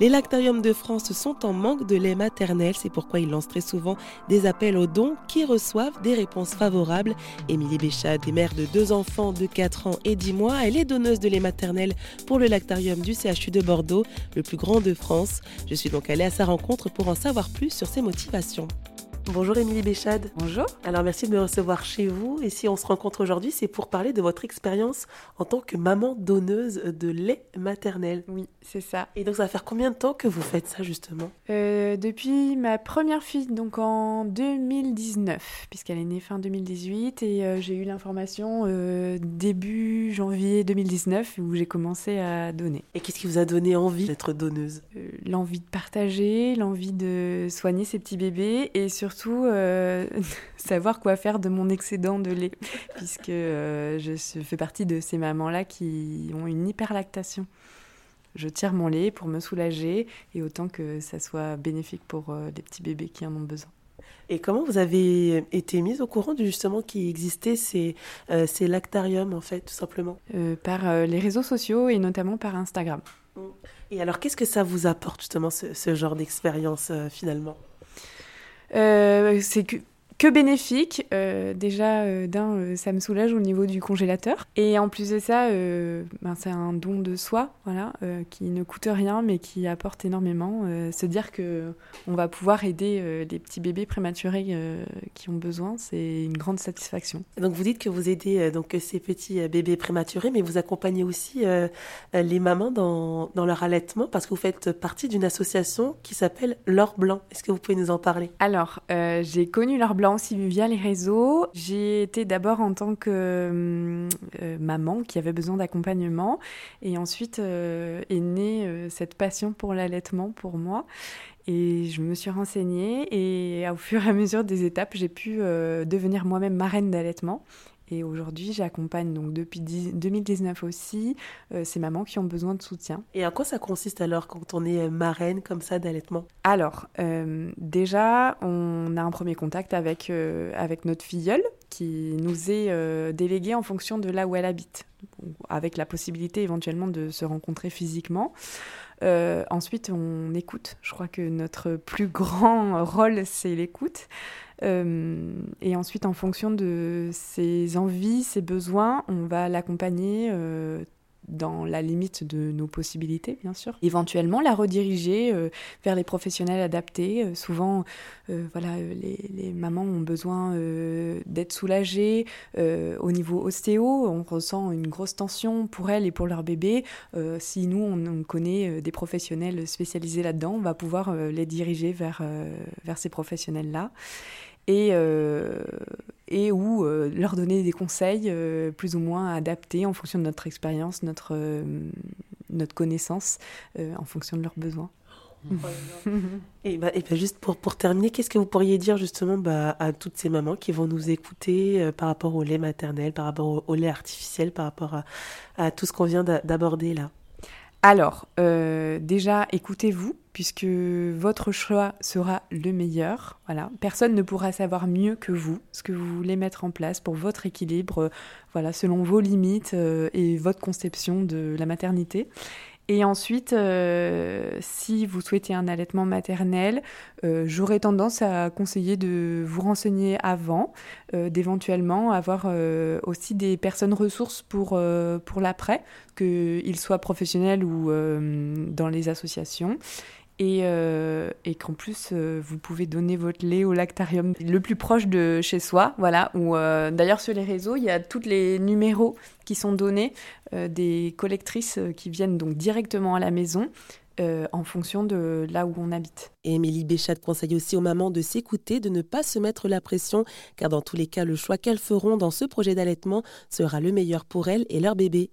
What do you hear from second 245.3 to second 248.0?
chez soi, voilà. Ou euh, d'ailleurs sur les réseaux il y a